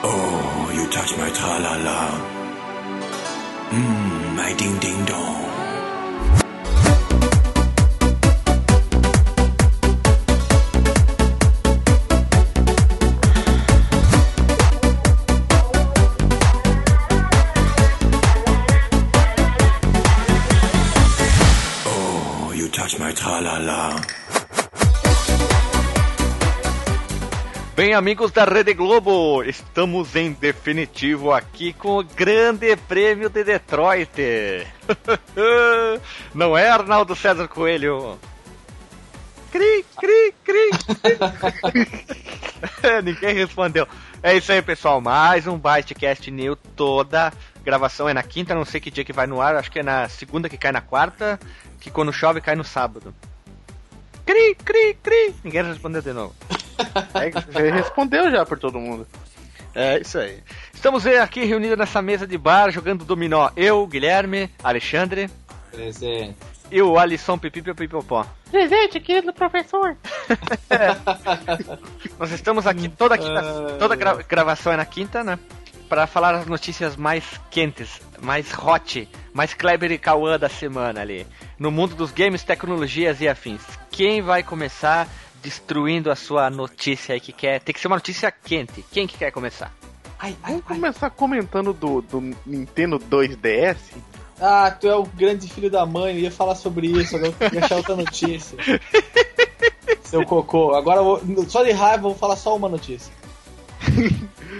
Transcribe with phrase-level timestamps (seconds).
[0.00, 2.00] Oh, you touch my tra-la-la.
[3.70, 5.57] Mmm, my ding-ding-dong.
[27.78, 34.10] Bem, amigos da Rede Globo, estamos em definitivo aqui com o Grande Prêmio de Detroit.
[36.34, 38.18] Não é, Arnaldo César Coelho?
[39.52, 40.70] Cri, cri, cri.
[43.04, 43.86] Ninguém respondeu.
[44.24, 45.00] É isso aí, pessoal.
[45.00, 46.56] Mais um Bytecast New.
[46.56, 49.54] Toda gravação é na quinta, não sei que dia que vai no ar.
[49.54, 51.38] Acho que é na segunda que cai na quarta.
[51.78, 53.14] Que quando chove cai no sábado.
[54.26, 55.32] Cri, cri, cri.
[55.44, 56.34] Ninguém respondeu de novo.
[57.54, 59.06] Ele respondeu já por todo mundo.
[59.74, 60.42] É isso aí.
[60.72, 63.50] Estamos aqui reunidos nessa mesa de bar jogando dominó.
[63.56, 65.30] Eu, Guilherme, Alexandre
[65.70, 66.36] Presente.
[66.70, 68.26] e o Alisson Pipipi Pipopó.
[68.50, 69.96] Presente, querido professor.
[72.18, 73.42] Nós estamos aqui toda quinta,
[73.78, 75.38] toda gra- gravação é na quinta, né?
[75.88, 81.26] Para falar as notícias mais quentes, mais hot, mais Kleber e Cauã da semana ali.
[81.58, 83.62] No mundo dos games, tecnologias e afins.
[83.90, 85.08] Quem vai começar
[85.42, 87.60] destruindo a sua notícia aí que quer?
[87.60, 88.84] Tem que ser uma notícia quente.
[88.90, 89.72] Quem que quer começar?
[90.18, 90.76] Ai, ai, Vamos ai.
[90.76, 93.76] começar comentando do, do Nintendo 2DS.
[94.40, 97.54] Ah, tu é o grande filho da mãe, eu ia falar sobre isso, agora eu
[97.54, 98.56] ia achar outra notícia.
[100.04, 100.74] Seu cocô.
[100.74, 103.12] Agora eu vou, só de raiva eu vou falar só uma notícia.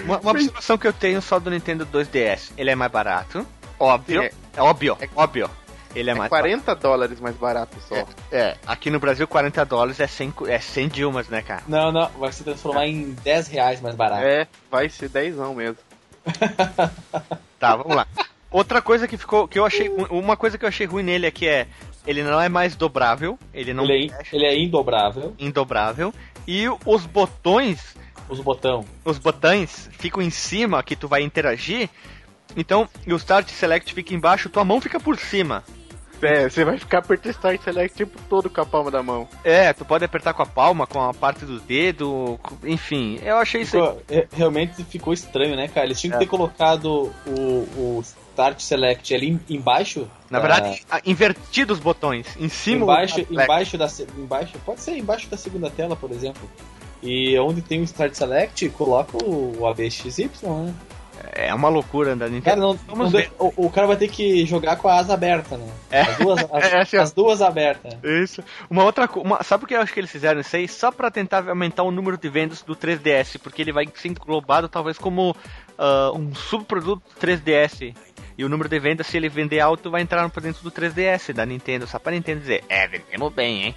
[0.05, 2.53] Uma, uma observação que eu tenho só do Nintendo 2DS.
[2.57, 3.47] Ele é mais barato.
[3.79, 4.23] Óbvio.
[4.23, 4.31] É.
[4.57, 4.97] É, óbvio.
[5.01, 5.51] É óbvio.
[5.95, 7.95] Ele é, É mais 40 dólares mais barato só.
[7.95, 8.15] barato.
[8.31, 11.63] É, aqui no Brasil 40 dólares é 100, cu- é 100 Dilmas, né, cara?
[11.67, 14.23] Não, não, vai se transformar em 10 reais mais barato.
[14.25, 15.77] É, vai ser 10 mesmo.
[17.59, 18.07] Tá, vamos lá.
[18.51, 21.31] Outra coisa que ficou, que eu achei, uma coisa que eu achei ruim nele é
[21.31, 21.67] que é,
[22.07, 26.15] ele não é mais dobrável, ele não Ele, é, ele é indobrável, indobrável
[26.47, 27.97] e os botões,
[28.29, 28.85] os botão.
[29.05, 31.91] os botões ficam em cima que tu vai interagir.
[32.57, 35.63] Então, e o Start Select fica embaixo, tua mão fica por cima.
[36.21, 39.29] É, você vai ficar apertando Start Select o tempo todo com a palma da mão.
[39.45, 43.63] É, tu pode apertar com a palma, com a parte do dedo, enfim, eu achei
[43.63, 43.83] isso aí.
[43.83, 45.87] Ficou- é, realmente ficou estranho, né, cara?
[45.87, 46.19] Eles tinham É.
[46.19, 47.31] que ter colocado o,
[47.77, 50.09] o Start Select ali em- embaixo.
[50.31, 54.97] Na da- verdade, a- invertido os botões, em cima embaixo, embaixo da embaixo pode ser
[54.97, 56.49] embaixo da segunda tela por exemplo
[57.03, 60.75] e onde tem o Start Select coloca o, o ABXY né
[61.39, 62.61] É uma loucura da cara Nintendo.
[62.61, 65.67] não, Vamos não o, o cara vai ter que jogar com a asa aberta né
[65.91, 66.01] É.
[66.01, 68.43] as duas as, É, assim, as duas abertas Isso.
[68.69, 69.43] Uma outra coisa.
[69.43, 70.67] Sabe por que eu acho que eles fizeram isso aí?
[70.67, 74.69] Só pra tentar aumentar o número de vendas do 3DS, porque ele vai ser englobado
[74.69, 75.37] talvez como
[75.79, 77.95] ah, um subproduto do 3DS.
[78.37, 81.33] E o número de vendas, se ele vender alto, vai entrar pra dentro do 3DS
[81.33, 81.87] da Nintendo.
[81.87, 83.75] Só pra Nintendo dizer, é, vendemos bem, hein?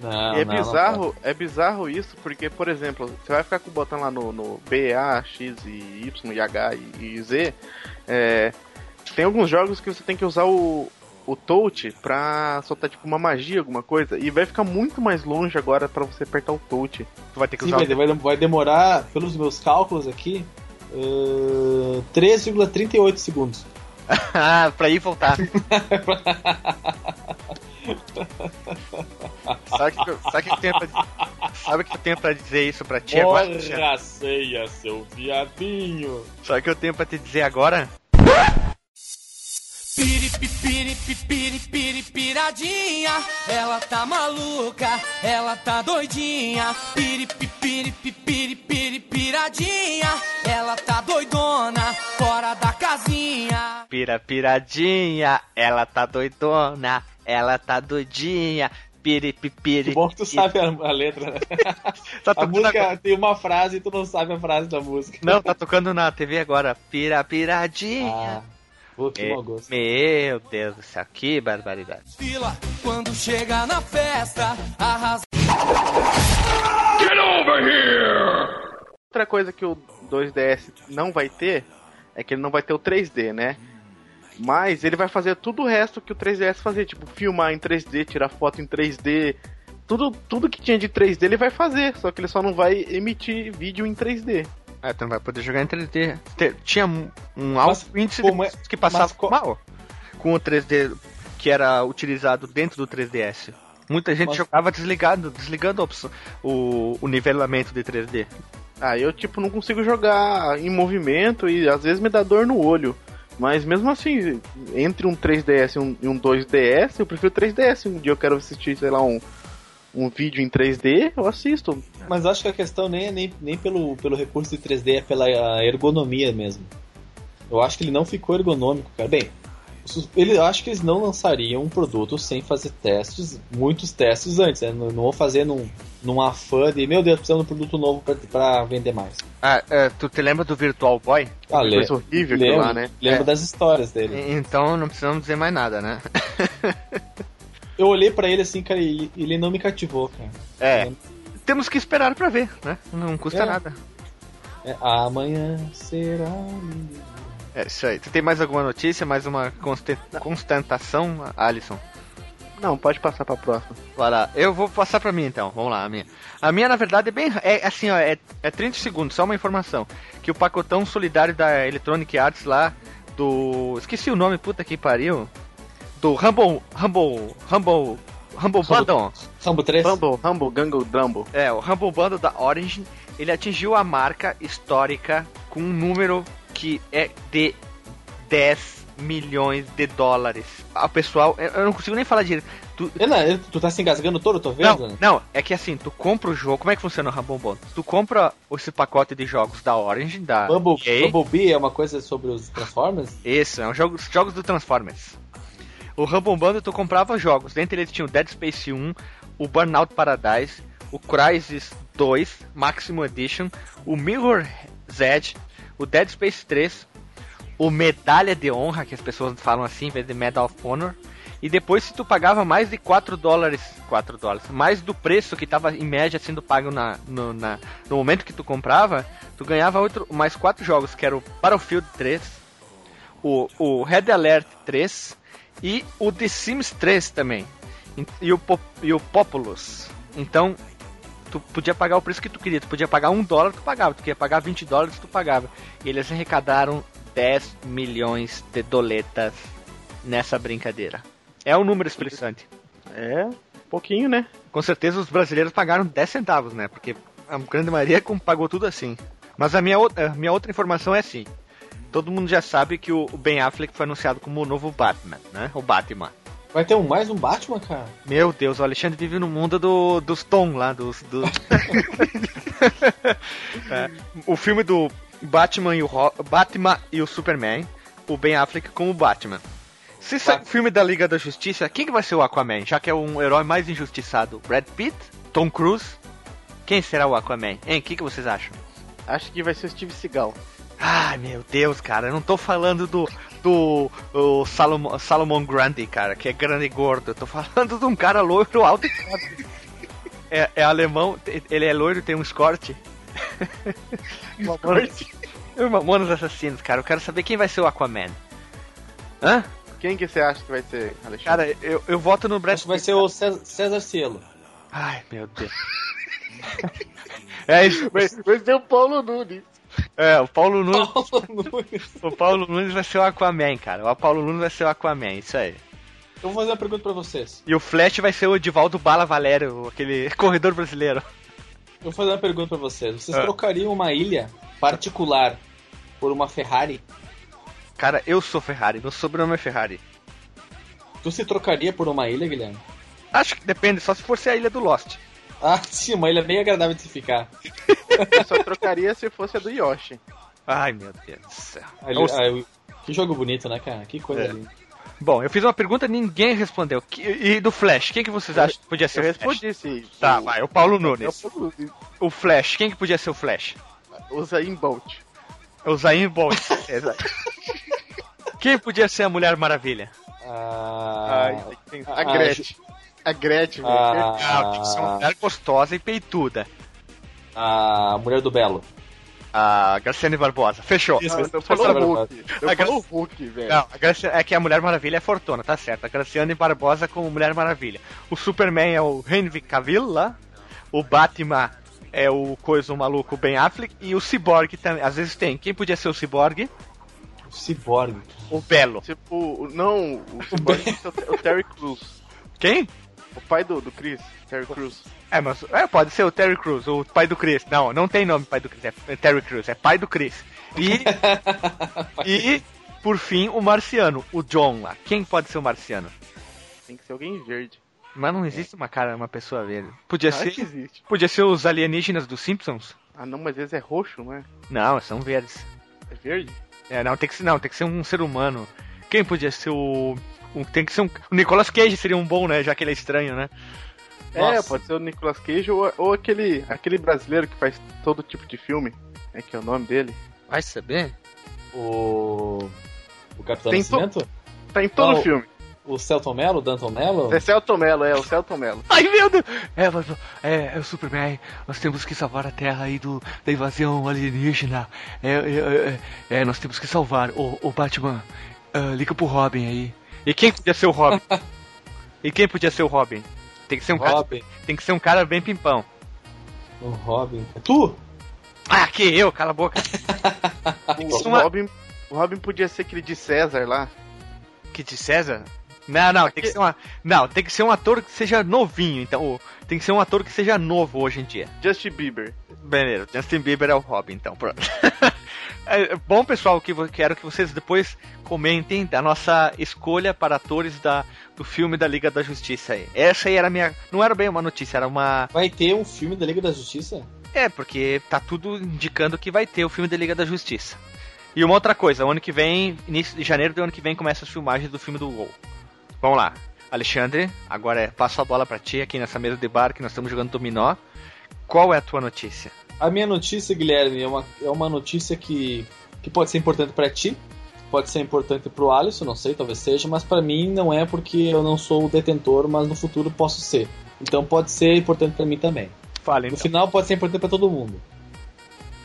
[0.00, 3.58] Não, e é não, não bizarro, é bizarro isso, porque, por exemplo, você vai ficar
[3.58, 7.22] com o botão lá no, no B, A, X e Y e H e, e
[7.22, 7.54] Z.
[8.06, 8.52] é,
[9.14, 10.90] tem alguns jogos que você tem que usar o,
[11.26, 15.56] o touch pra soltar tipo uma magia, alguma coisa, e vai ficar muito mais longe
[15.58, 17.06] agora pra você apertar o touch.
[17.32, 18.14] Tu vai ter que Sim, usar vai, o...
[18.14, 20.44] vai, demorar pelos meus cálculos aqui
[20.92, 23.64] uh, 3,38 segundos
[24.34, 25.36] ah, pra ir e voltar.
[29.78, 30.88] sabe o que, eu- sabe que pra?
[31.54, 33.46] Sabe que eu tenho pra dizer isso pra ti agora?
[33.46, 37.88] Porra, ceia, seu viadinho Sabe o que eu tenho pra te dizer agora?
[42.12, 43.12] Piradinha,
[43.48, 44.88] ela tá maluca,
[45.22, 46.74] ela tá doidinha.
[49.10, 53.86] Piradinha, ela tá doidona, fora da casinha.
[53.88, 58.70] Pira piradinha, ela tá doidona, ela tá doidinha.
[59.02, 59.90] Piripipiri.
[59.90, 61.38] Que bom que tu sabe a, a letra, né?
[62.24, 62.96] Tá A música agora.
[62.96, 65.18] tem uma frase e tu não sabe a frase da música.
[65.22, 66.74] Não, tá tocando na TV agora.
[66.90, 68.10] Pira piradinha.
[68.12, 68.42] Ah,
[68.96, 69.70] pô, que mau gosto.
[69.70, 72.16] Meu Deus do céu, que barbaridade.
[72.18, 75.22] Fila, quando chega na festa, arrasa.
[79.08, 79.76] Outra coisa que o
[80.10, 81.64] 2DS não vai ter
[82.14, 83.56] é que ele não vai ter o 3D, né?
[84.38, 88.04] Mas ele vai fazer tudo o resto que o 3DS fazia, tipo filmar em 3D,
[88.04, 89.34] tirar foto em 3D,
[89.86, 92.84] tudo, tudo que tinha de 3D ele vai fazer, só que ele só não vai
[92.88, 94.46] emitir vídeo em 3D.
[94.82, 96.18] Ah, tu não vai poder jogar em 3D.
[96.36, 99.58] Te- Tinha um, um Mas alto índice como de é- que passava mas mal
[100.18, 100.94] com o 3D
[101.38, 103.52] que era utilizado dentro do 3DS.
[103.88, 106.10] Muita gente Mas- jogava desligado, desligando opção,
[106.42, 108.26] o, o nivelamento de 3D.
[108.80, 112.58] Ah, eu tipo não consigo jogar em movimento e às vezes me dá dor no
[112.62, 112.94] olho.
[113.38, 114.40] Mas mesmo assim,
[114.74, 117.86] entre um 3DS e um, e um 2DS, eu prefiro 3DS.
[117.86, 119.20] Um dia eu quero assistir, sei lá, um,
[119.94, 121.82] um vídeo em 3D, eu assisto.
[122.08, 125.00] Mas acho que a questão nem é nem, nem pelo, pelo recurso de 3D, é
[125.00, 125.28] pela
[125.64, 126.64] ergonomia mesmo.
[127.50, 129.08] Eu acho que ele não ficou ergonômico, cara.
[129.08, 129.28] Bem,
[130.16, 134.62] ele acho que eles não lançariam um produto sem fazer testes, muitos testes antes.
[134.62, 134.72] Né?
[134.72, 135.68] Não, não vou fazer num,
[136.02, 139.16] num afã de, meu Deus, precisamos de um produto novo para vender mais.
[139.42, 141.28] Ah, é, tu te lembra do Virtual Boy?
[141.50, 142.90] Ah, Coisa horrível lembro, lá, né?
[143.00, 143.24] lembro É.
[143.24, 144.32] das histórias dele.
[144.32, 146.00] Então não precisamos dizer mais nada, né?
[147.78, 150.30] Eu olhei pra ele assim, cara, e ele não me cativou, cara.
[150.58, 150.90] É.
[151.44, 152.78] Temos que esperar pra ver, né?
[152.92, 153.46] Não custa É.
[153.46, 153.74] nada.
[154.64, 156.24] É, amanhã será.
[157.56, 157.98] É isso aí.
[157.98, 159.50] Tu tem mais alguma notícia, mais uma
[160.20, 161.78] constatação, Alisson?
[162.60, 163.74] Não, pode passar pra próxima.
[163.96, 164.28] Vai lá.
[164.34, 165.50] Eu vou passar pra mim então.
[165.54, 166.04] Vamos lá, a minha.
[166.40, 167.32] A minha, na verdade, é bem.
[167.42, 169.86] É assim, ó, é, é 30 segundos, só uma informação.
[170.22, 172.74] Que o pacotão solidário da Electronic Arts lá,
[173.16, 173.76] do.
[173.78, 175.26] Esqueci o nome, puta que pariu.
[175.98, 176.62] Do Rumble.
[176.74, 177.34] Rumble.
[177.50, 177.98] Rumble.
[178.36, 179.12] Rumble Bundle.
[179.42, 179.86] Rambo 3?
[179.86, 181.24] Humble, Humble, Gangle, Dumble.
[181.32, 182.84] É, o Rumble Bundle da Origin,
[183.18, 186.22] ele atingiu a marca histórica com um número
[186.56, 187.54] que é de
[188.30, 190.46] 10 milhões de dólares.
[190.74, 192.46] O pessoal, eu não consigo nem falar direito.
[192.76, 194.88] Tu, Renan, tu tá se engasgando todo, tô vendo?
[194.88, 197.58] não, não, é que assim, tu compra o jogo, como é que funciona o Bundle?
[197.74, 200.76] Tu compra esse pacote de jogos da Origin, da Bumble,
[201.10, 203.10] Bumblebee é uma coisa sobre os Transformers?
[203.24, 205.18] Isso, é um jogo, os jogos do Transformers.
[205.96, 208.94] O Rumble Bundle tu comprava jogos, dentre eles tinha o Dead Space 1,
[209.38, 210.62] o Burnout Paradise,
[210.92, 213.48] o Crysis 2 Maximum Edition,
[213.86, 214.46] o Mirror
[215.00, 215.34] Edge,
[215.78, 216.86] o Dead Space 3,
[217.58, 220.94] o Medalha de Honra, que as pessoas falam assim, em vez de Medal of Honor.
[221.42, 225.44] E depois se tu pagava mais de 4 dólares, 4 dólares, mais do preço que
[225.44, 227.58] estava em média sendo pago na, no, na-
[227.90, 229.04] no momento que tu comprava,
[229.36, 232.22] tu ganhava outro, mais 4 jogos, que era o Battlefield 3,
[233.22, 235.16] o, o Red Alert 3
[235.62, 237.46] e o The Sims 3 também.
[238.20, 238.40] E- o,
[238.82, 239.88] e o Populous.
[240.16, 240.54] Então,
[241.30, 242.60] tu podia pagar o preço que tu queria.
[242.60, 243.94] Tu podia pagar um dólar, tu pagava.
[243.94, 245.48] Tu queria pagar 20 dólares, tu pagava.
[245.84, 246.82] E eles arrecadaram
[247.14, 249.32] 10 milhões de doletas
[250.04, 251.02] nessa brincadeira.
[251.44, 252.48] É um número expressante.
[252.94, 253.28] É,
[253.70, 254.26] pouquinho, né?
[254.52, 256.68] Com certeza os brasileiros pagaram 10 centavos, né?
[256.68, 256.94] Porque
[257.28, 258.96] a grande maioria pagou tudo assim.
[259.36, 261.24] Mas a minha, outra- a minha outra informação é assim.
[261.92, 265.18] Todo mundo já sabe que o o Ben Affleck foi anunciado como o novo Batman,
[265.32, 265.50] né?
[265.54, 266.10] O Batman.
[266.56, 267.84] Vai ter um, mais um Batman, cara?
[268.06, 271.02] Meu Deus, o Alexandre vive no mundo do, dos Tom lá, dos.
[271.02, 271.22] do-
[273.70, 273.90] É,
[274.26, 275.90] o filme do Batman e o
[276.30, 277.68] Batman e o Superman,
[278.08, 279.38] o Ben Affleck como Batman.
[280.00, 282.64] Se sair o filme da Liga da Justiça, quem que vai ser o Aquaman?
[282.64, 284.96] Já que é um herói mais injustiçado, Brad Pitt,
[285.34, 285.84] Tom Cruise,
[286.64, 287.58] quem será o Aquaman?
[287.66, 288.54] Hein, o que, que vocês acham?
[289.06, 290.32] Acho que vai ser o Steve Seagal.
[290.80, 293.06] Ai, meu Deus, cara, eu não tô falando do
[293.46, 297.12] do o Salomon, Salomon Grande, cara, que é grande e gordo.
[297.12, 299.46] Eu tô falando de um cara loiro, alto e forte.
[300.28, 301.16] É, é alemão,
[301.48, 302.76] ele é loiro, tem um escorte.
[304.38, 305.04] Mamonas,
[305.70, 306.80] Mamonas Assassinos, cara.
[306.80, 308.10] Eu quero saber quem vai ser o Aquaman.
[309.22, 309.44] Hã?
[309.78, 311.24] Quem que você acha que vai ser, Alexandre?
[311.24, 314.20] Cara, eu, eu voto no Brad Acho que vai ser o César, César Cielo.
[314.72, 315.52] Ai, meu Deus.
[317.46, 317.88] é isso.
[317.90, 319.44] vai, vai ser o Paulo Nunes.
[319.96, 320.88] É, o Paulo Nunes.
[320.88, 321.82] Paulo Nunes.
[322.02, 323.90] O Paulo Nunes vai ser o Aquaman, cara.
[323.90, 325.54] O Paulo Nunes vai ser o Aquaman, isso aí.
[326.22, 327.42] Eu vou fazer uma pergunta pra vocês.
[327.46, 331.02] E o Flash vai ser o Edivaldo Bala Valério, aquele corredor brasileiro.
[331.78, 333.02] Eu vou fazer uma pergunta pra vocês.
[333.02, 333.22] Vocês Ah.
[333.22, 334.28] trocariam uma ilha
[334.60, 335.36] particular
[336.00, 336.80] por uma Ferrari?
[337.76, 339.78] Cara, eu sou Ferrari, meu sobrenome é Ferrari.
[341.02, 342.56] Tu se trocaria por uma ilha, Guilherme?
[343.12, 344.96] Acho que depende, só se for ser a ilha do Lost.
[345.42, 347.28] Ah, sim, uma ilha bem agradável de se ficar.
[348.10, 350.00] Eu só trocaria se fosse a do Yoshi.
[350.46, 351.62] Ai, meu Deus do céu.
[351.82, 352.46] A ah, eu-
[352.84, 353.84] que jogo bonito, né, cara?
[353.84, 354.28] Que coisa É.
[354.28, 354.50] linda.
[354.98, 356.80] Bom, eu fiz uma pergunta e ninguém respondeu.
[356.80, 359.40] Que- E do Flash, quem que vocês acham que podia ser Eu o Flash?
[359.42, 359.84] respondi sim.
[360.00, 361.20] Tá, O- vai, o Paulo É o Nunes.
[361.20, 361.72] Paulo Nunes.
[362.00, 363.56] O Flash, quem que podia ser o Flash?
[364.10, 364.84] O Zayn Bolt.
[365.66, 366.38] O Zayn Bolt.
[366.68, 367.04] Exato.
[368.40, 369.90] Quem podia ser a Mulher Maravilha?
[370.24, 371.34] Ah, Ai,
[371.70, 371.92] tem que pensar.
[371.92, 372.56] a ah, Gretchen.
[373.06, 373.74] A Gretchen, velho.
[373.74, 376.46] ah, Ah, tem que ser uma mulher gostosa e peituda.
[377.34, 378.62] a Mulher do Belo.
[379.32, 380.62] A Graciane Barbosa.
[380.62, 380.98] Fechou.
[381.02, 382.24] Isso, Eu falou o Hulk.
[382.40, 383.48] Eu A Gra- falo Hulk, velho.
[383.50, 385.84] Não, a Graci- é que a Mulher Maravilha é Fortuna, tá certo.
[385.84, 387.78] A Graciane Barbosa como Mulher Maravilha.
[388.10, 390.16] O Superman é o Henry Cavill lá.
[390.72, 391.50] O Batman
[391.92, 393.74] é o coisa o maluco Ben Affleck.
[393.80, 394.82] E o Cyborg também.
[394.82, 395.36] Às vezes tem.
[395.36, 396.48] Quem podia ser o Cyborg?
[397.28, 397.94] O Cyborg.
[398.30, 398.80] O Belo.
[398.80, 400.72] Tipo, o- não, o Cyborg é
[401.12, 402.02] o- o Terry Crews.
[402.38, 402.66] Quem?
[403.16, 404.82] O pai do, do Chris, Terry Crews.
[405.10, 407.44] É, mas é, pode ser o Terry Crews, o pai do Chris.
[407.50, 410.24] Não, não tem nome pai do Chris, é Terry Crews, é pai do Chris.
[410.56, 410.84] E,
[412.06, 412.42] e
[412.82, 414.76] por fim, o marciano, o John lá.
[414.84, 415.90] Quem pode ser o marciano?
[416.66, 417.58] Tem que ser alguém verde.
[417.94, 419.70] Mas não existe uma cara, uma pessoa verde.
[419.88, 420.82] Podia Acho ser, que existe.
[420.86, 422.76] podia ser os alienígenas dos Simpsons?
[422.94, 424.22] Ah, não, mas às vezes é roxo, não é?
[424.50, 425.44] Não, são verdes.
[425.90, 426.30] É verde?
[426.68, 428.46] É, não, tem que ser, não, tem que ser um ser humano.
[428.90, 429.96] Quem podia ser o-
[430.44, 432.74] tem que ser um, o Nicolas Cage seria um bom, né, já que ele é
[432.74, 433.28] estranho, né?
[434.14, 434.48] É, Nossa.
[434.48, 438.36] pode ser o Nicolas Cage ou, ou aquele, aquele brasileiro que faz todo tipo de
[438.38, 438.72] filme.
[439.12, 439.94] É que é o nome dele.
[440.28, 440.92] Vai saber?
[441.54, 442.48] O.
[443.18, 444.08] O Capitão Tem to- Nascimento?
[444.52, 445.02] Tá em todo Não.
[445.02, 445.24] filme.
[445.64, 447.12] O Celton Mello, o Danton Mello?
[447.12, 448.64] É Celton Mello, é o Celton Mello.
[448.70, 449.24] Ai, meu Deus!
[449.56, 449.86] É, mas,
[450.22, 454.68] é, é o Superman, nós temos que salvar a Terra aí do, da invasão alienígena.
[455.02, 455.78] É, é,
[456.10, 458.00] é, é, nós temos que salvar o, o Batman.
[458.54, 459.74] ah, liga pro Robin aí.
[460.06, 461.00] E quem podia ser o Robin?
[462.02, 463.02] e quem podia ser o Robin?
[463.48, 464.22] Tem que ser um cara, Robin.
[464.46, 465.64] tem que ser um cara bem pimpão.
[466.62, 467.26] O Robin.
[467.34, 467.76] É tu?
[468.48, 469.60] Ah, que eu, cala a boca.
[470.78, 471.48] O, uma- Robin,
[471.90, 473.68] o Robin podia ser aquele de César lá.
[474.52, 475.24] Que de César?
[475.66, 478.82] Não, não, tem que ser uma, não, tem que ser um ator que seja novinho,
[478.82, 481.28] então, tem que ser um ator que seja novo hoje em dia.
[481.42, 482.14] Justin Bieber.
[482.44, 484.40] Beleza, Justin Bieber é o Robin, então, pronto.
[485.46, 490.84] É, bom, pessoal, que quero que vocês depois comentem da nossa escolha para atores da,
[491.16, 492.68] do filme da Liga da Justiça aí.
[492.74, 493.54] Essa aí era a minha.
[493.70, 495.08] Não era bem uma notícia, era uma.
[495.12, 496.82] Vai ter um filme da Liga da Justiça?
[497.14, 500.56] É, porque tá tudo indicando que vai ter o filme da Liga da Justiça.
[501.14, 503.74] E uma outra coisa, o ano que vem, início de janeiro do ano que vem,
[503.74, 505.10] começa as filmagens do filme do Gol.
[505.80, 506.12] Vamos lá.
[506.50, 509.72] Alexandre, agora é, passo a bola pra ti aqui nessa mesa de bar que nós
[509.72, 510.56] estamos jogando dominó.
[511.26, 512.30] Qual é a tua notícia?
[512.58, 515.46] A minha notícia, Guilherme, é uma, é uma notícia que,
[515.82, 516.96] que pode ser importante pra ti,
[517.50, 520.98] pode ser importante pro Alisson, não sei, talvez seja, mas pra mim não é porque
[520.98, 523.48] eu não sou o detentor, mas no futuro posso ser.
[523.80, 525.50] Então pode ser importante pra mim também.
[525.82, 526.18] Fala, No então.
[526.18, 527.60] final pode ser importante pra todo mundo.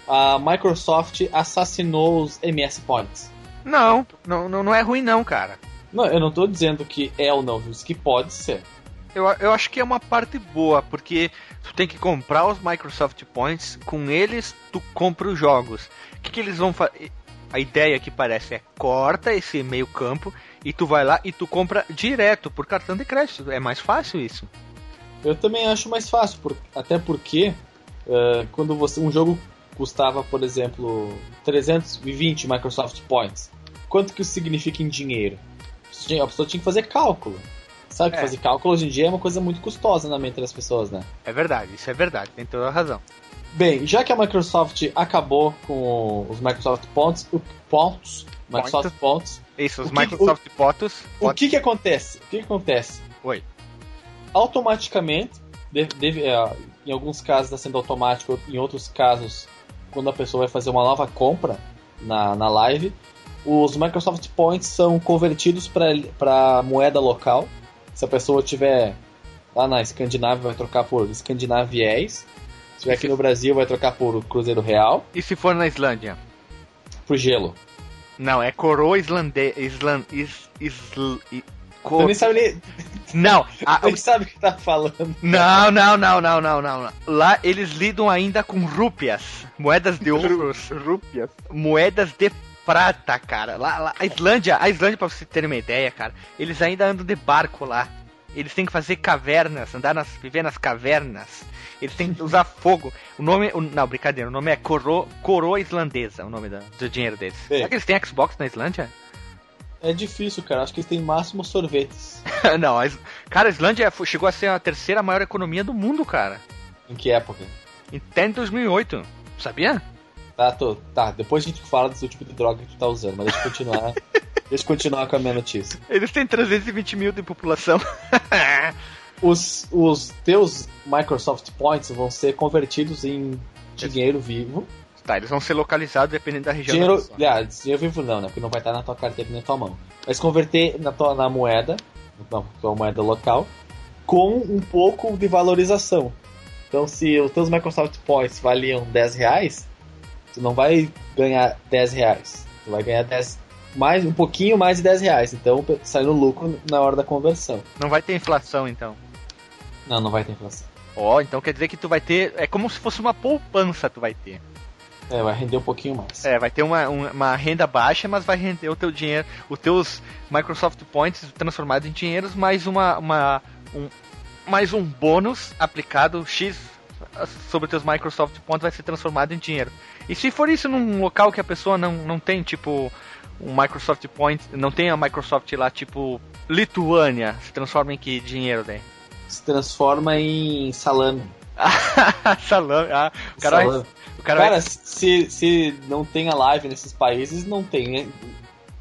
[0.08, 3.30] A Microsoft assassinou os MS Points.
[3.64, 5.60] Não, não, não, é ruim não, cara.
[5.94, 8.62] Não, eu não tô dizendo que é ou não, que pode ser.
[9.14, 11.30] Eu, eu acho que é uma parte boa, porque
[11.64, 15.90] tu tem que comprar os Microsoft Points, com eles tu compra os jogos.
[16.18, 17.12] O que, que eles vão fazer?
[17.54, 21.46] A ideia que parece é corta esse meio campo e tu vai lá e tu
[21.46, 23.52] compra direto por cartão de crédito.
[23.52, 24.48] É mais fácil isso.
[25.24, 27.54] Eu também acho mais fácil, por- até porque
[28.08, 29.38] eh, quando você um jogo
[29.76, 31.14] custava, por exemplo,
[31.44, 33.52] 320 Microsoft Points,
[33.90, 35.38] quanto que isso significa em dinheiro?
[36.22, 37.38] A pessoa tinha que fazer cálculo.
[37.92, 38.22] Sabe que É.
[38.22, 41.02] fazer cálculo hoje em dia é uma coisa muito custosa na mente das pessoas, né?
[41.26, 43.00] É verdade, isso é verdade, tem toda a razão.
[43.54, 49.82] Bem, já que a Microsoft acabou com os Microsoft Points, o, pontos, Microsoft Points, Isso,
[49.84, 51.04] os Microsoft Potos.
[51.20, 52.18] o que que acontece?
[52.18, 53.02] O que que acontece?
[53.24, 53.44] Oi.
[54.34, 56.56] automaticamente, de- deve- é,
[56.86, 59.48] em alguns casos está sendo automático, em outros casos,
[59.92, 61.60] quando a pessoa vai fazer uma nova compra
[62.02, 62.94] na, na live,
[63.46, 67.48] os Microsoft Points são convertidos para moeda local.
[67.94, 68.96] Se a pessoa tiver
[69.56, 72.14] lá na Escandinávia, vai trocar por Escandinaviés.
[72.14, 72.26] Se
[72.78, 76.18] estiver aqui no Brasil, vai trocar por Cruzeiro Real, E se for na Islândia?
[77.06, 77.54] por gelo.
[78.18, 79.60] Não, é coroa islandesa.
[79.60, 81.44] Islan, is, isl, i-
[81.84, 82.62] co- Você nem sabe, nem,
[83.14, 85.16] Não, a- nem sabe o que tá falando.
[85.22, 86.90] Não, não, não, não, não, não.
[87.06, 91.30] Lá eles lidam ainda com rúpias, moedas de ouros, Rúpias.
[91.52, 92.32] moedas de
[92.66, 93.58] prata, cara.
[93.58, 97.06] Lá, lá, a Islândia, a Islândia, pra você ter uma ideia, cara, eles ainda andam
[97.06, 97.88] de barco lá.
[98.34, 101.44] Eles têm que fazer cavernas, andar nas, viver nas cavernas.
[101.82, 102.94] Eles têm que usar fogo.
[103.20, 106.88] O nome, o- não, brincadeira, o nome é coro, coroa islandesa, o nome da- do
[106.90, 107.38] dinheiro deles.
[107.48, 108.90] Será que eles têm Xbox na Islândia?
[109.82, 110.62] É difícil, cara.
[110.64, 112.22] Acho que eles têm máximo sorvetes.
[112.60, 112.88] não, a
[113.30, 116.40] cara, a Islândia chegou a ser a terceira maior economia do mundo, cara.
[116.90, 117.44] Em que época?
[117.94, 119.04] Até em 2008.
[119.40, 119.82] Sabia?
[120.42, 122.88] Tá, tô, tá, depois a gente fala do seu tipo de droga que tu tá
[122.88, 123.94] usando, mas deixa eu continuar.
[124.50, 125.80] deixa eu continuar com a minha notícia.
[125.88, 127.80] Eles têm 320 mil de população.
[129.22, 133.40] Os, os teus Microsoft Points vão ser convertidos em
[133.76, 134.66] dinheiro vivo.
[135.06, 136.74] tá, eles vão ser localizados dependendo da região.
[136.74, 137.16] Dinheiro, da pessoa.
[137.18, 138.28] aliás, dinheiro vivo não, né?
[138.30, 139.78] Porque não vai estar na tua carteira nem na tua mão.
[140.08, 141.78] Mas converter na, tua, na moeda,
[142.32, 143.46] na tua moeda local,
[144.08, 146.12] com um pouco de valorização.
[146.68, 149.70] Então, se os teus Microsoft Points valiam 10 reais,
[150.34, 152.46] tu não vai ganhar 10 reais.
[152.66, 153.38] Tu vai ganhar 10,
[153.76, 155.34] mais, um pouquinho mais de 10 reais.
[155.34, 157.62] Então, sai no lucro na hora da conversão.
[157.80, 158.96] Não vai ter inflação, então.
[159.88, 160.68] Não, não vai ter inflação.
[160.96, 162.34] Ó, então quer dizer que tu vai ter.
[162.36, 164.42] É como se fosse uma poupança tu vai ter.
[165.10, 166.24] É, vai render um pouquinho mais.
[166.24, 169.60] É, vai ter uma, um- uma renda baixa, mas vai render o teu dinheiro, os
[169.60, 173.42] teus Microsoft Points transformados em dinheiros, mais uma, uma,
[173.74, 173.90] um-
[174.48, 176.58] mais um bônus aplicado X
[177.50, 179.72] sobre teus Microsoft Points vai ser transformado em dinheiro.
[180.12, 182.92] E se for isso num local que a pessoa não, não tem, tipo,
[183.40, 188.62] um Microsoft Point, não tem a Microsoft lá, tipo, Lituânia, se transforma em que dinheiro
[188.62, 188.82] daí?
[189.30, 191.24] Se transforma em salame.
[192.46, 193.86] Salame, ah, o cara, Salame.
[194.20, 198.12] o cara, Cara, se, se não tem a live nesses países, não tem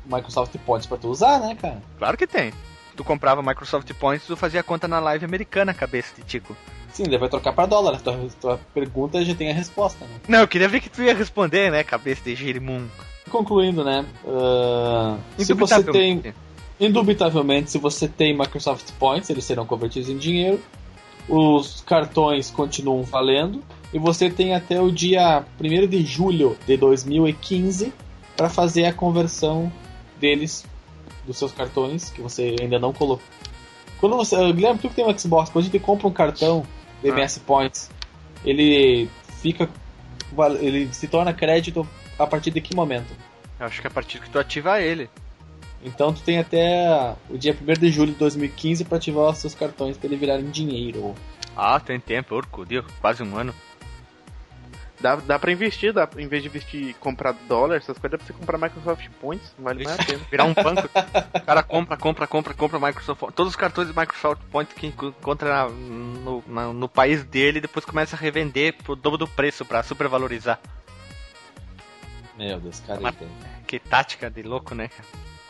[0.04, 1.80] Microsoft Points pra tu usar, né, cara?
[1.96, 2.52] claro que tem.
[2.96, 6.56] Tu comprava Microsoft Points, tu fazia conta na live americana, cabeça de tico.
[6.92, 8.00] Sim, daí vai trocar pra dólar.
[8.00, 10.20] Tua, tua pergunta já tem a resposta, né?
[10.28, 12.86] Não, eu queria ver que tu ia responder, né, cabeça de girimum.
[13.30, 14.04] Concluindo, né?
[14.26, 16.12] ah, se você tem.
[16.12, 16.34] Indubitavelmente.
[16.80, 20.60] Indubitavelmente, se você tem Microsoft Points, eles serão convertidos em dinheiro.
[21.28, 23.62] Os cartões continuam valendo.
[23.92, 27.92] E você tem até o dia 1 de julho de 2015
[28.36, 29.70] para fazer a conversão
[30.18, 30.64] deles,
[31.26, 33.24] dos seus cartões, que você ainda não colocou.
[33.98, 34.52] Quando você.
[34.52, 36.64] Guilherme, tu que tem um Xbox, quando a gente compra um cartão
[37.02, 37.14] de Ah.
[37.14, 37.90] MS Points,
[38.44, 39.08] ele
[39.40, 39.68] fica.
[40.60, 41.86] Ele se torna crédito
[42.18, 43.12] a partir de que momento?
[43.58, 45.10] Eu acho que é a partir que tu ativa ele.
[45.82, 49.54] Então tu tem até o dia 1 de julho de 2015 para ativar os seus
[49.54, 51.14] cartões para ele virarem dinheiro.
[51.56, 53.54] Ah, tem tempo, orco, deu quase um ano.
[55.00, 58.26] Dá, dá pra investir, dá, em vez de investir comprar dólar, essas coisas, dá pra
[58.26, 60.20] você comprar Microsoft Points, vale mais a pena.
[60.30, 60.86] Virar um banco.
[61.34, 63.32] o cara compra, compra, compra, compra Microsoft.
[63.34, 67.60] Todos os cartões de Microsoft Points que enco- encontra na- no, no país dele e
[67.62, 70.58] depois começa a revender pro dobro do preço pra supervalorizar.
[72.36, 73.14] Meu Deus, cara,
[73.66, 74.90] Que tática de louco, né?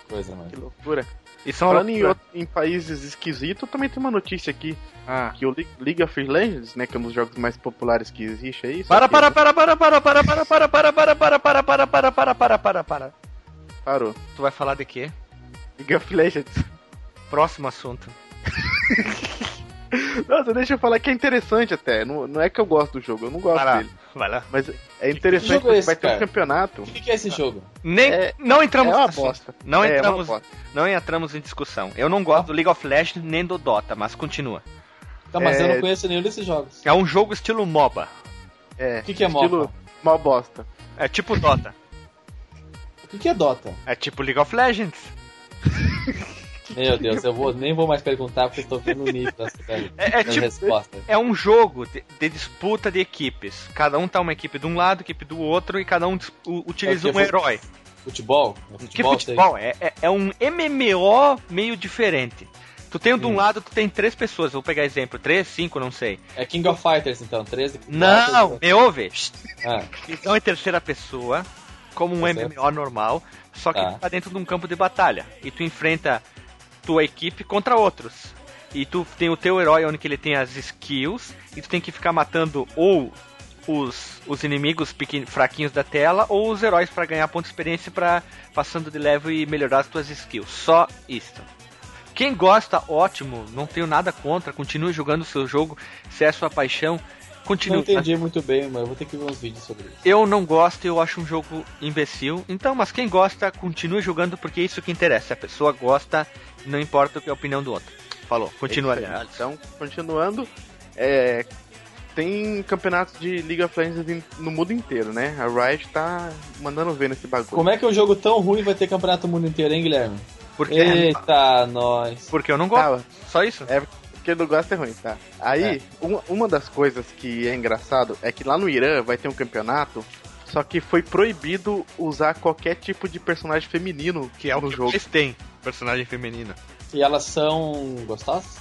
[0.09, 0.51] coisa mais.
[0.51, 1.07] Que loucura.
[1.47, 2.03] É uma Falando em,
[2.35, 4.77] em países esquisitos, também tem uma notícia aqui.
[5.07, 5.33] Ah.
[5.35, 8.23] Que o Le- League of Legends, né, que é um dos jogos mais populares que
[8.25, 8.85] existe aí.
[8.85, 12.35] Para, para, para, para, para, para, para, para, para, para, para, para, para, para, para,
[12.35, 13.15] para, para, para.
[13.85, 14.15] Parou.
[14.37, 15.11] Tu vai falar de quê?
[15.79, 16.53] League of Legends.
[17.31, 18.09] Próximo assunto.
[20.29, 22.05] Nossa, deixa eu falar que é interessante até.
[22.05, 23.91] Não, não é que eu gosto do jogo, eu não gosto Vai lá, dele.
[24.15, 24.45] vai lá.
[24.51, 24.71] Mas
[25.01, 26.83] é interessante é porque esse, vai ter um campeonato.
[26.83, 27.63] O que, que é esse jogo?
[27.83, 29.25] Nem, É- não É entramos uma no assunto.
[29.27, 29.55] bosta.
[29.65, 30.47] Não É, é uma entramos, bosta.
[30.75, 31.91] não entramos em discussão.
[31.97, 34.63] Eu não gosto do League of Legends nem do Dota, mas continua.
[35.33, 36.81] Tá, mas É- eu não conheço nenhum desses jogos.
[36.85, 38.09] É um jogo estilo MOBA.
[38.79, 39.01] É.
[39.01, 39.73] O que que é estilo MOBA?
[40.03, 40.67] Mal bosta.
[40.97, 41.75] É tipo Dota.
[43.05, 43.73] O que, que é Dota?
[43.87, 44.99] É tipo League of Legends.
[46.81, 49.53] Meu Deus, eu vou, nem vou mais perguntar porque eu tô vendo o nível das,
[49.69, 51.03] É, é tipo- respostas.
[51.07, 53.69] É um jogo de, de disputa de equipes.
[53.75, 57.09] Cada um tá uma equipe de um lado, equipe do outro, e cada um utiliza
[57.09, 57.61] É um é herói.
[58.05, 58.57] Futebol?
[58.73, 59.59] É Que futebol, futebol?
[59.59, 62.49] É, é, é um MMO meio diferente.
[62.91, 63.37] Tu tem de um Hum.
[63.37, 64.53] lado, tu tem três pessoas.
[64.53, 65.19] Vou pegar exemplo.
[65.19, 66.19] Três, cinco, não sei.
[66.35, 69.13] É King of Fighters, então, 13 Não, me ouve.
[69.65, 71.45] Ah, Então é terceira pessoa,
[71.95, 72.29] como um Tá.
[72.49, 73.93] MMO normal, só que Tá.
[73.93, 75.25] tu tá dentro de um campo de batalha.
[75.45, 76.21] E tu enfrenta
[76.83, 78.35] tua equipe contra outros.
[78.75, 81.81] E tu tem o teu herói onde que ele tem as skills, e tu tem
[81.81, 83.13] que ficar matando ou
[83.67, 87.91] os, os inimigos pequen, fraquinhos da tela, ou os heróis pra ganhar ponto de experiência
[87.91, 88.23] pra
[88.55, 90.49] passando de level e melhorar as tuas skills.
[90.49, 91.43] Só isso.
[92.15, 95.79] Quem gosta, ótimo, não tenho nada contra, continue jogando o seu jogo,
[96.11, 97.01] se é a sua paixão,
[97.41, 97.81] não continue.
[97.81, 99.97] entendi muito bem, mas eu vou ter que ver uns vídeos sobre isso.
[100.05, 102.45] Eu não gosto, eu acho um jogo imbecil.
[102.49, 105.35] Então, mas quem gosta, continue jogando porque é isso que interessa.
[105.35, 106.27] A pessoa gosta,
[106.67, 107.93] não importa o que é a opinião do outro.
[108.29, 108.97] Falou, continua.
[108.97, 109.27] É.
[109.35, 110.47] Então, continuando,
[110.97, 111.45] é,
[112.15, 115.37] tem campeonatos de League of Legends no mundo inteiro, né?
[115.39, 117.51] A Riot tá mandando ver nesse bagulho.
[117.51, 120.17] Como é que um jogo tão ruim vai ter campeonato no mundo inteiro, hein, Guilherme?
[120.57, 122.29] Porque, Eita, nós.
[122.31, 123.03] porque eu não gosto.
[123.03, 123.65] Tá, Só isso.
[123.67, 123.81] É
[124.37, 125.17] porque não gosta é ruim, tá?
[125.41, 125.81] Aí, É.
[126.01, 129.33] uma, uma das coisas que é engraçado é que lá no Irã vai ter um
[129.33, 130.05] campeonato,
[130.47, 134.91] só que foi proibido usar qualquer tipo de personagem feminino Que é o que jogo.
[134.91, 136.55] eles têm, personagem feminina.
[136.93, 138.59] E elas são gostosas?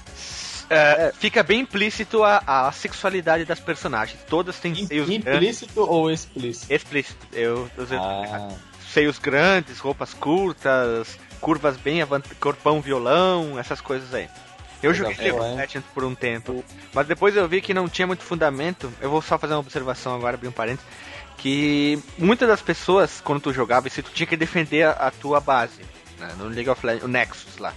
[0.70, 4.20] É, Fica bem implícito a, a sexualidade das personagens.
[4.30, 5.26] Todas têm seios grandes.
[5.26, 6.72] Implícito ou explícito?
[6.72, 7.28] Explícito.
[7.34, 8.50] Eu, eu, Ah,
[8.94, 12.24] Seios grandes, roupas curtas, curvas bem avant...
[12.40, 14.28] corpão violão, essas coisas aí.
[14.82, 15.56] Eu joguei League of?
[15.56, 16.64] Legends por um tempo,
[16.94, 18.92] mas depois eu vi que não tinha muito fundamento.
[19.02, 20.86] Eu vou só fazer uma observação agora, abrir um parênteses.
[21.38, 25.40] Que muitas das pessoas, quando tu jogava, isso, tu tinha que defender a, a tua
[25.40, 25.82] base.
[26.18, 27.74] né, no League of Legends, o Nexus lá.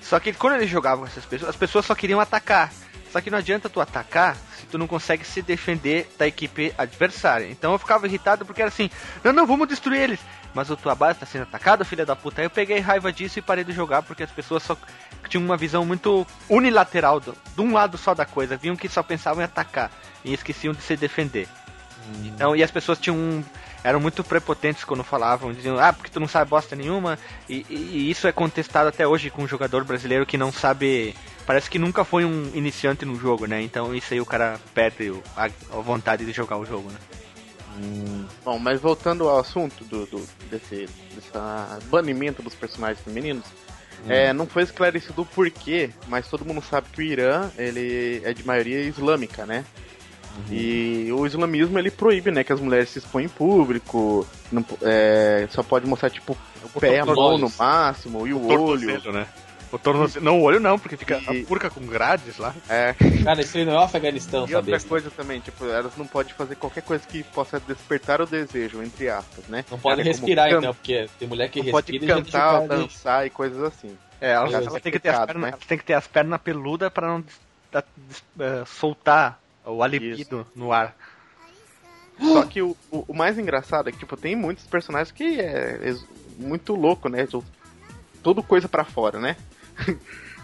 [0.00, 2.72] Só que quando eles jogavam com essas pessoas, as pessoas só queriam atacar.
[3.12, 7.46] Só que não adianta tu atacar se tu não consegue se defender da equipe adversária.
[7.50, 8.90] Então eu ficava irritado porque era assim,
[9.24, 10.20] não, não, vamos destruir eles.
[10.54, 12.40] Mas a tua base tá sendo atacada, filha da puta.
[12.40, 14.76] Aí eu peguei raiva disso e parei de jogar porque as pessoas só
[15.28, 18.56] tinham uma visão muito unilateral do- de um lado só da coisa.
[18.56, 19.90] Viam que só pensavam em atacar
[20.24, 21.46] e esqueciam de se defender.
[22.24, 23.44] Então, e as pessoas tinham um-
[23.84, 27.74] eram muito prepotentes quando falavam, diziam, ah, porque tu não sabe bosta nenhuma, e, e-
[27.74, 31.14] e isso é contestado até hoje com um jogador brasileiro que não sabe,
[31.46, 33.60] parece que nunca foi um iniciante no jogo, né?
[33.60, 36.98] Então isso aí o cara perde a, a vontade de jogar o jogo, né?
[38.44, 41.30] Bom, mas voltando ao assunto do, do- desse, desse
[41.90, 43.44] banimento dos personagens femininos,
[44.08, 48.32] é, não foi esclarecido o porquê, mas todo mundo sabe que o Irã ele é
[48.32, 49.64] de maioria islâmica, né?
[50.52, 55.48] E o islamismo ele proíbe, né, que as mulheres se exponham em público, não é,
[55.50, 58.86] só pode mostrar tipo o pé, a mão no máximo e o olho.
[59.12, 59.26] né?
[59.70, 62.54] O tornozelo, não o olho não, porque fica E- a purca com grades lá.
[62.68, 64.72] É, Cara, isso aí não é o Afeganistão, E sabe?
[64.72, 68.82] outra coisa também, tipo, elas não podem fazer qualquer coisa que possa despertar o desejo,
[68.82, 69.64] entre aspas, né?
[69.70, 72.66] Não pode É respirar, can- então, porque tem mulher que Não respira pode e cantar,
[72.66, 73.96] dançar e coisas assim.
[74.20, 74.70] É, elas, Beleza.
[74.70, 75.48] elas têm que ter as Complicado, pernas, né?
[75.56, 77.24] elas têm que ter as pernas peludas para não
[77.70, 77.84] da-
[78.40, 80.96] eh, soltar o alibido no ar.
[82.32, 85.78] Só que o, o, o mais engraçado é que, tipo, tem muitos personagens que é
[85.82, 86.04] ex-
[86.38, 87.28] muito louco, né?
[88.22, 89.36] Tudo coisa pra fora, né?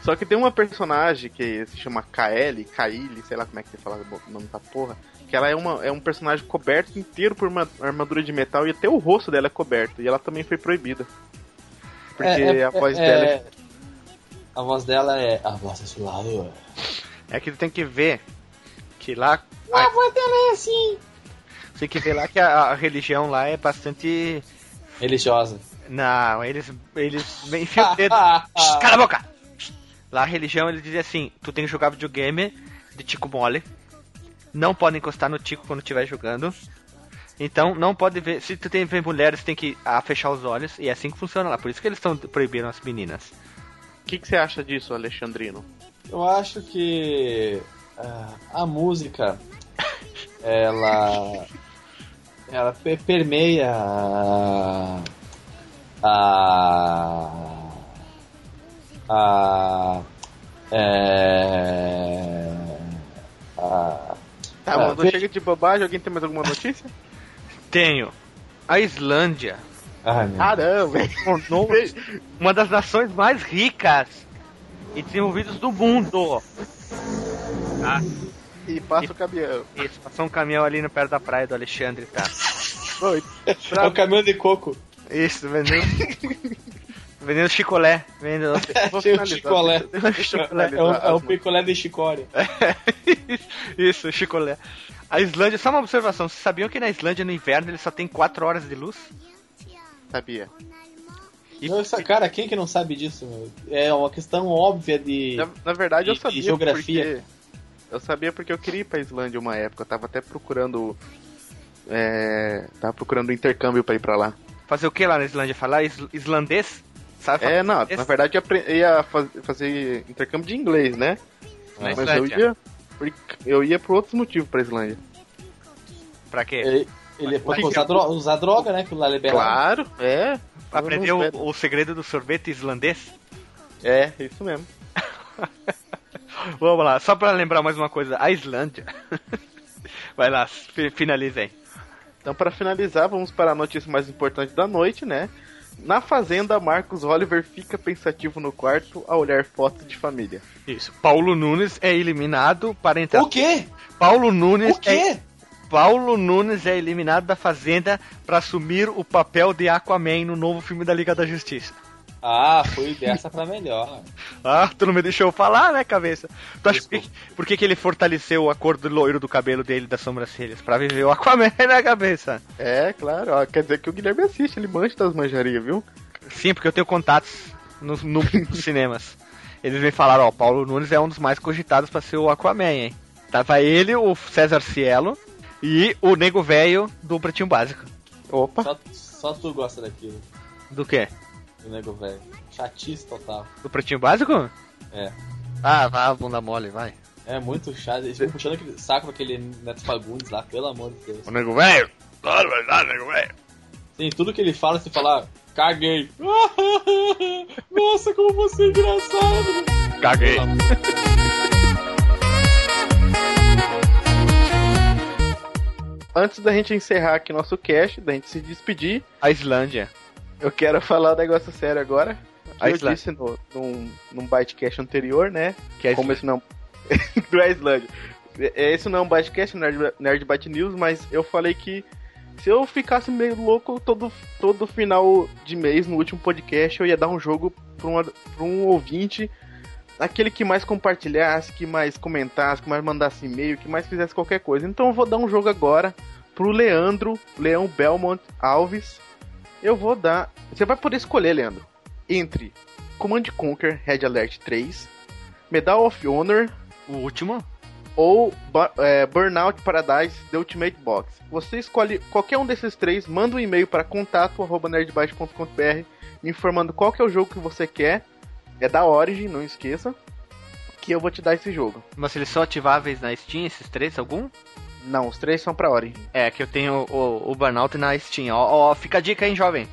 [0.02, 3.70] Só que tem uma personagem que se chama Kaeli, Kaili, sei lá como é que
[3.70, 4.96] você fala o nome da porra.
[5.28, 8.70] Que ela é, uma, é um personagem coberto inteiro por uma armadura de metal e
[8.70, 10.02] até o rosto dela é coberto.
[10.02, 11.06] E ela também foi proibida.
[12.16, 13.44] Porque É, é, a voz é- dela é
[14.54, 15.40] A voz dela é.
[15.42, 16.52] A voz desse lado.
[17.30, 18.20] É que tu tem que ver
[19.00, 19.42] que lá.
[19.72, 20.98] A voz dela é assim.
[21.78, 24.42] Tem que ver lá que a, a religião lá é bastante.
[25.00, 25.58] Religiosa.
[25.88, 26.72] Não, eles.
[26.96, 28.14] Eles enfiam o dedo.
[28.80, 29.24] Cala a boca!
[30.10, 32.56] Lá a religião ele dizia assim: tu tem que jogar videogame
[32.96, 33.62] de tico mole.
[34.52, 36.54] Não pode encostar no tico quando estiver jogando.
[37.38, 38.40] Então não pode ver.
[38.40, 40.78] Se tu tem ver mulheres, tem que ah, fechar os olhos.
[40.78, 41.58] E é assim que funciona lá.
[41.58, 43.32] Por isso que eles estão proibindo as meninas.
[44.02, 45.64] O que, que você acha disso, Alexandrino?
[46.08, 47.60] Eu acho que
[47.98, 49.36] ah, a música
[50.42, 51.44] ela
[52.52, 55.00] ela pe- permeia a
[56.04, 57.30] a,
[59.08, 60.00] a
[60.70, 62.50] é,
[63.58, 64.14] a
[64.64, 65.82] Tá, Ah, mano, veja- chega de bobagem.
[65.84, 66.86] Alguém tem mais alguma notícia?
[67.70, 68.10] Tenho.
[68.66, 69.56] A Islândia.
[70.04, 70.98] Ai, Caramba!
[71.24, 71.68] tornou
[72.40, 74.08] uma das nações mais ricas
[74.94, 76.42] e desenvolvidas do mundo.
[77.82, 78.00] Ah,
[78.66, 79.64] E passa o caminhão.
[79.76, 82.24] isso, passou um caminhão ali no perto da praia do Alexandre, tá?
[83.02, 84.74] Oi, É o caminhão de coco.
[85.14, 85.84] Isso, vendendo.
[87.20, 88.04] vendendo chicolé.
[88.20, 88.54] Vendendo.
[88.90, 89.26] vou finalizar.
[89.26, 89.78] de chicolé.
[90.14, 92.26] Deixa eu É, um, é as- picolé de chicória.
[93.78, 94.56] Isso, chicolé.
[95.08, 98.08] A Islândia, só uma observação, vocês sabiam que na Islândia no inverno ele só tem
[98.08, 98.96] 4 horas de luz?
[100.10, 100.48] Sabia.
[101.60, 103.50] E- Nossa, cara, quem que não sabe disso?
[103.70, 105.36] É uma questão óbvia de.
[105.36, 106.42] Na, na verdade, eu E- e sabia.
[106.42, 107.04] geografia?
[107.04, 107.22] Porque,
[107.92, 109.82] eu sabia porque eu queria ir pra Islândia uma época.
[109.82, 110.96] Eu tava até procurando.
[111.88, 114.34] É, tava procurando intercâmbio pra ir pra lá.
[114.66, 115.54] Fazer o que lá na Islândia?
[115.54, 116.82] Falar is- islandês?
[117.20, 117.98] Sabe falar É, não, islandês?
[117.98, 121.18] na verdade eu ia faz- fazer intercâmbio de inglês, né?
[121.80, 122.56] Na Mas eu ia.
[123.44, 124.96] Eu ia por outros motivos pra Islândia.
[126.30, 126.56] Pra quê?
[126.56, 128.84] Ele, ele é pra usar, dro- usar droga, né?
[128.84, 129.36] Que lá é liberado.
[129.38, 130.38] Claro, é.
[130.70, 133.12] Pra aprender o, o segredo do sorvete islandês?
[133.82, 134.66] É, isso mesmo.
[136.60, 138.84] Vamos lá, só pra lembrar mais uma coisa, a Islândia.
[140.16, 141.52] Vai lá, fi- finaliza aí.
[142.24, 145.28] Então, para finalizar, vamos para a notícia mais importante da noite, né?
[145.80, 150.40] Na fazenda, Marcos Oliver fica pensativo no quarto ao olhar fotos de família.
[150.66, 150.90] Isso.
[151.02, 153.20] Paulo Nunes é eliminado para entrar.
[153.20, 153.66] O quê?
[153.98, 154.88] Paulo Nunes O quê?
[154.88, 155.20] É...
[155.68, 160.82] Paulo Nunes é eliminado da Fazenda para assumir o papel de Aquaman no novo filme
[160.82, 161.74] da Liga da Justiça.
[162.26, 164.00] Ah, foi dessa pra melhor.
[164.42, 166.26] Ah, tu não me deixou falar, né, cabeça?
[166.62, 169.62] Tu acha por que, por que, que ele fortaleceu a cor do loiro do cabelo
[169.62, 170.62] dele e das sobrancelhas?
[170.62, 172.40] Pra viver o Aquaman, né, cabeça?
[172.58, 175.84] É, claro, ó, quer dizer que o Guilherme assiste, ele mancha das manjarias, viu?
[176.30, 177.30] Sim, porque eu tenho contatos
[177.78, 179.18] no, no- nos cinemas.
[179.62, 182.64] Eles me falaram, ó, Paulo Nunes é um dos mais cogitados pra ser o Aquaman,
[182.72, 182.94] hein?
[183.30, 185.18] Tava ele, o César Cielo
[185.62, 187.84] e o Nego Velho do Pretinho Básico.
[188.30, 190.18] Opa, Só, só tu gosta daquilo,
[190.70, 191.06] Do quê?
[191.64, 192.20] Do nego velho.
[192.50, 193.46] Chatice total.
[193.62, 194.50] Do Pretinho Básico?
[194.92, 195.10] É.
[195.62, 196.94] Ah, vá, bunda mole, vai.
[197.26, 198.04] É muito chato.
[198.04, 201.26] Eles ficam puxando aquele saco daquele Neto Fagundes lá, pelo amor de Deus.
[201.26, 201.90] O Nego Velho?
[202.22, 203.34] Claro, vai lá, Nego Velho.
[203.96, 206.10] Tem tudo que ele fala, se falar, caguei.
[207.70, 210.00] Nossa, como você é engraçado.
[210.00, 210.36] Caguei.
[216.14, 219.90] antes da gente encerrar aqui nosso cast, da gente se despedir, A Islândia.
[220.44, 222.18] Eu quero falar um negócio sério agora.
[222.58, 225.54] Que eu disse no, num, num Bytecast anterior, né?
[225.80, 226.40] Que é Como esse não.
[226.90, 227.88] é Islândia.
[228.54, 231.84] Esse não é um Bytecast, Nerd, Nerd Byte News, mas eu falei que
[232.38, 236.96] Se eu ficasse meio louco todo, todo final de mês, no último podcast, eu ia
[236.96, 239.30] dar um jogo pra, uma, pra um ouvinte,
[239.98, 244.40] aquele que mais compartilhasse, que mais comentasse, que mais mandasse e-mail, que mais fizesse qualquer
[244.40, 244.66] coisa.
[244.66, 245.94] Então eu vou dar um jogo agora
[246.34, 249.00] pro Leandro, Leão Belmont Alves.
[249.64, 250.30] Eu vou dar.
[250.52, 251.66] Você vai poder escolher, Leandro,
[252.06, 252.52] entre
[252.98, 254.86] Command Conquer Red Alert 3,
[255.50, 256.50] Medal of Honor
[256.86, 257.42] O último?
[257.96, 258.34] ou
[258.78, 261.22] é, Burnout Paradise The Ultimate Box.
[261.30, 265.86] Você escolhe qualquer um desses três, manda um e-mail para contato@nerdbyte.com.br
[266.22, 268.04] informando qual que é o jogo que você quer.
[268.60, 269.94] É da Origin, não esqueça.
[270.80, 271.82] Que eu vou te dar esse jogo.
[271.96, 274.28] Mas eles são ativáveis na Steam, esses três, algum?
[274.84, 275.94] Não, os três são pra Origin.
[276.12, 278.34] É, que eu tenho o, o Burnout na Steam.
[278.36, 279.66] Ó, ó, fica a dica, hein, jovem.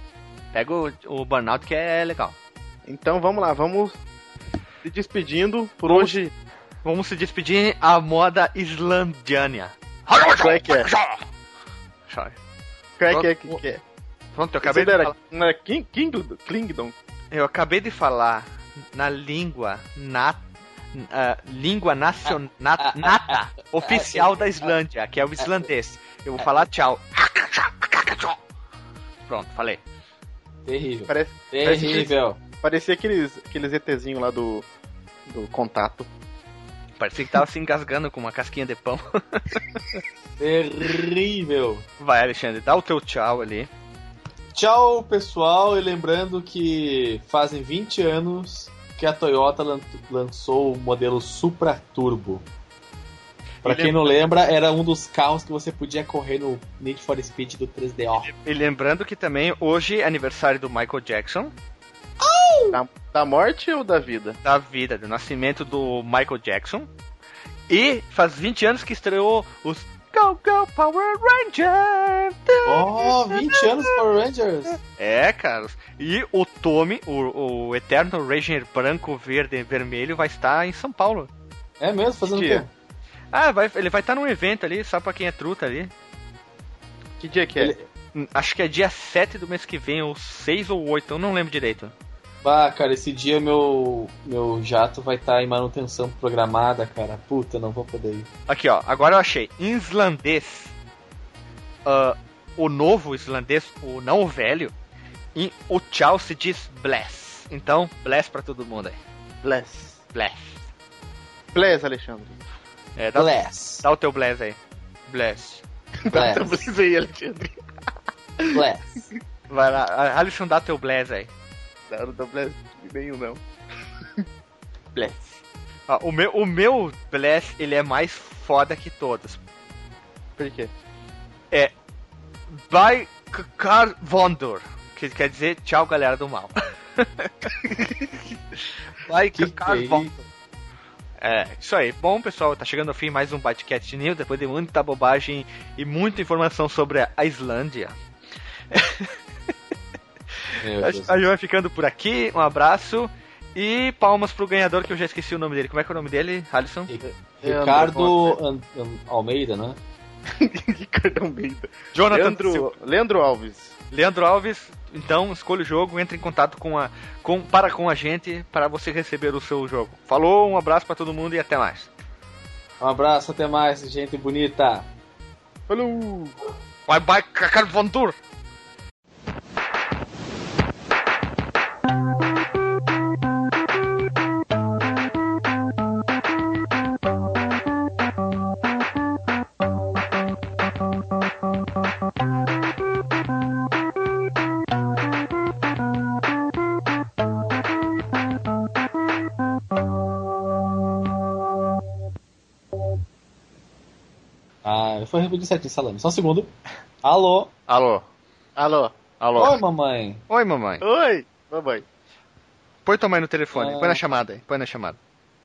[0.53, 2.33] Pega o, o Burnout que é legal.
[2.87, 3.91] Então vamos lá, vamos
[4.81, 5.69] se despedindo.
[5.77, 6.31] Por Vamos- hoje,
[6.83, 9.71] Vamos se despedir a moda islandiana.
[10.41, 10.83] qual é que é?
[12.09, 12.29] Qual
[13.09, 13.79] é que é que que é?
[14.35, 16.91] Pronto, eu acabei, de falar, é King, King, Kingdom?
[17.29, 18.43] eu acabei de falar
[18.95, 20.37] na língua nat,
[21.11, 25.97] ah, língua nacion, nat- nata oficial da Islândia, que é o islandês.
[26.25, 26.99] Eu vou falar tchau.
[29.27, 29.79] Pronto, falei.
[30.65, 31.05] Terrível.
[31.07, 32.37] Parece, Terrível.
[32.61, 34.63] parecia aqueles, aqueles ETzinhos lá do,
[35.33, 36.05] do contato.
[36.99, 38.99] Parecia que tava se engasgando com uma casquinha de pão.
[40.37, 41.79] Terrível.
[41.99, 43.67] Vai, Alexandre, dá o teu tchau ali.
[44.53, 45.77] Tchau, pessoal.
[45.77, 48.69] E lembrando que fazem 20 anos
[49.01, 49.79] que a Toyota lan-
[50.11, 52.39] lançou o modelo Supra Turbo.
[53.63, 57.17] Pra quem não lembra, era um dos carros que você podia correr no Need for
[57.23, 58.31] Speed do 3DO.
[58.45, 61.51] E lembrando que também hoje é aniversário do Michael Jackson,
[62.71, 64.35] Da, da morte ou da vida?
[64.43, 66.87] da vida, do nascimento do Michael Jackson.
[67.67, 69.79] E faz 20 anos que estreou os
[70.35, 72.35] Go Go Power Rangers!
[72.67, 74.79] Oh, 20 anos Power Rangers!
[74.97, 75.77] É, caras.
[75.99, 80.91] E o Tommy, o, o eterno Ranger branco, verde e vermelho, vai estar em São
[80.91, 81.27] Paulo.
[81.79, 82.13] É mesmo?
[82.13, 82.47] Fazendo o quê?
[82.47, 82.69] dia?
[83.31, 85.89] Ah, vai, ele vai estar num evento ali, só pra quem é truta ali.
[87.19, 87.63] Que dia que é?
[87.63, 91.13] Ele- Hum, Acho que é dia 7 do mês que vem, ou 6 ou 8,
[91.13, 91.89] eu não lembro direito.
[92.43, 97.19] Bah, cara, esse dia meu, meu jato vai estar em manutenção programada, cara.
[97.29, 98.25] Puta, não vou poder ir.
[98.47, 99.47] Aqui, ó, agora eu achei.
[99.59, 100.65] Em islandês,
[101.85, 102.17] ah,
[102.57, 104.71] o novo islandês, o não o velho,
[105.35, 107.45] em o tchau se diz bless.
[107.51, 108.95] Então, bless pra todo mundo aí.
[109.43, 109.97] Bless.
[110.13, 110.35] Bless.
[111.53, 112.25] Bless, Alexandre.
[112.97, 113.81] É, dá, Bless.
[113.83, 114.55] dá o teu bless aí.
[115.09, 115.61] Bless.
[116.09, 116.63] Dá teu Bless.
[116.65, 117.51] bless aí, Alexandre.
[118.37, 119.21] Bless.
[119.49, 121.27] Vai lá, a- Alisson, dá teu bless aí.
[121.91, 122.55] Não, não bless
[122.93, 123.37] nenhum, não.
[124.93, 125.13] Bless.
[125.87, 129.39] Ó, o, meu, o meu bless, ele é mais foda que todos.
[130.35, 130.67] Por quê?
[132.69, 134.61] By Kakar Vondor.
[134.95, 136.49] Que quer dizer tchau, galera do mal.
[139.07, 140.11] By é Vondor.
[141.19, 141.91] É, isso aí.
[141.93, 145.45] Bom, pessoal, tá chegando ao fim mais um Batcat News, depois de muita bobagem
[145.77, 147.89] e muita informação sobre a Islândia.
[151.07, 153.09] A gente vai ficando por aqui, um abraço
[153.55, 155.67] e palmas pro ganhador que eu já esqueci o nome dele.
[155.67, 156.85] Como é que é o nome dele, Alisson?
[157.43, 158.61] Ricardo
[159.07, 159.75] Almeida, né?
[160.67, 161.69] Ricardo Almeida.
[161.93, 162.71] Jonathan Leandro, Silva.
[162.83, 163.71] Leandro Alves.
[163.91, 166.89] Leandro Alves, então escolha o jogo, entre em contato com a,
[167.21, 169.89] com, para com a gente para você receber o seu jogo.
[170.07, 171.89] Falou, um abraço para todo mundo e até mais.
[172.81, 174.83] Um abraço, até mais, gente bonita.
[175.67, 176.23] Falou!
[176.87, 178.13] Bye bye, Kakar Vondur!
[205.11, 205.99] Fui repetir certinho, salame.
[205.99, 206.45] Só um segundo.
[207.03, 207.49] Alô?
[207.67, 208.01] Alô,
[208.55, 208.89] Alô?
[209.19, 209.51] alô.
[209.51, 210.17] Oi, mamãe.
[210.29, 210.79] Oi, mamãe.
[210.81, 211.25] Oi!
[211.51, 211.83] Mamãe.
[212.85, 213.77] Põe tua mãe no telefone, Ah.
[213.77, 214.97] põe na chamada aí, põe na chamada.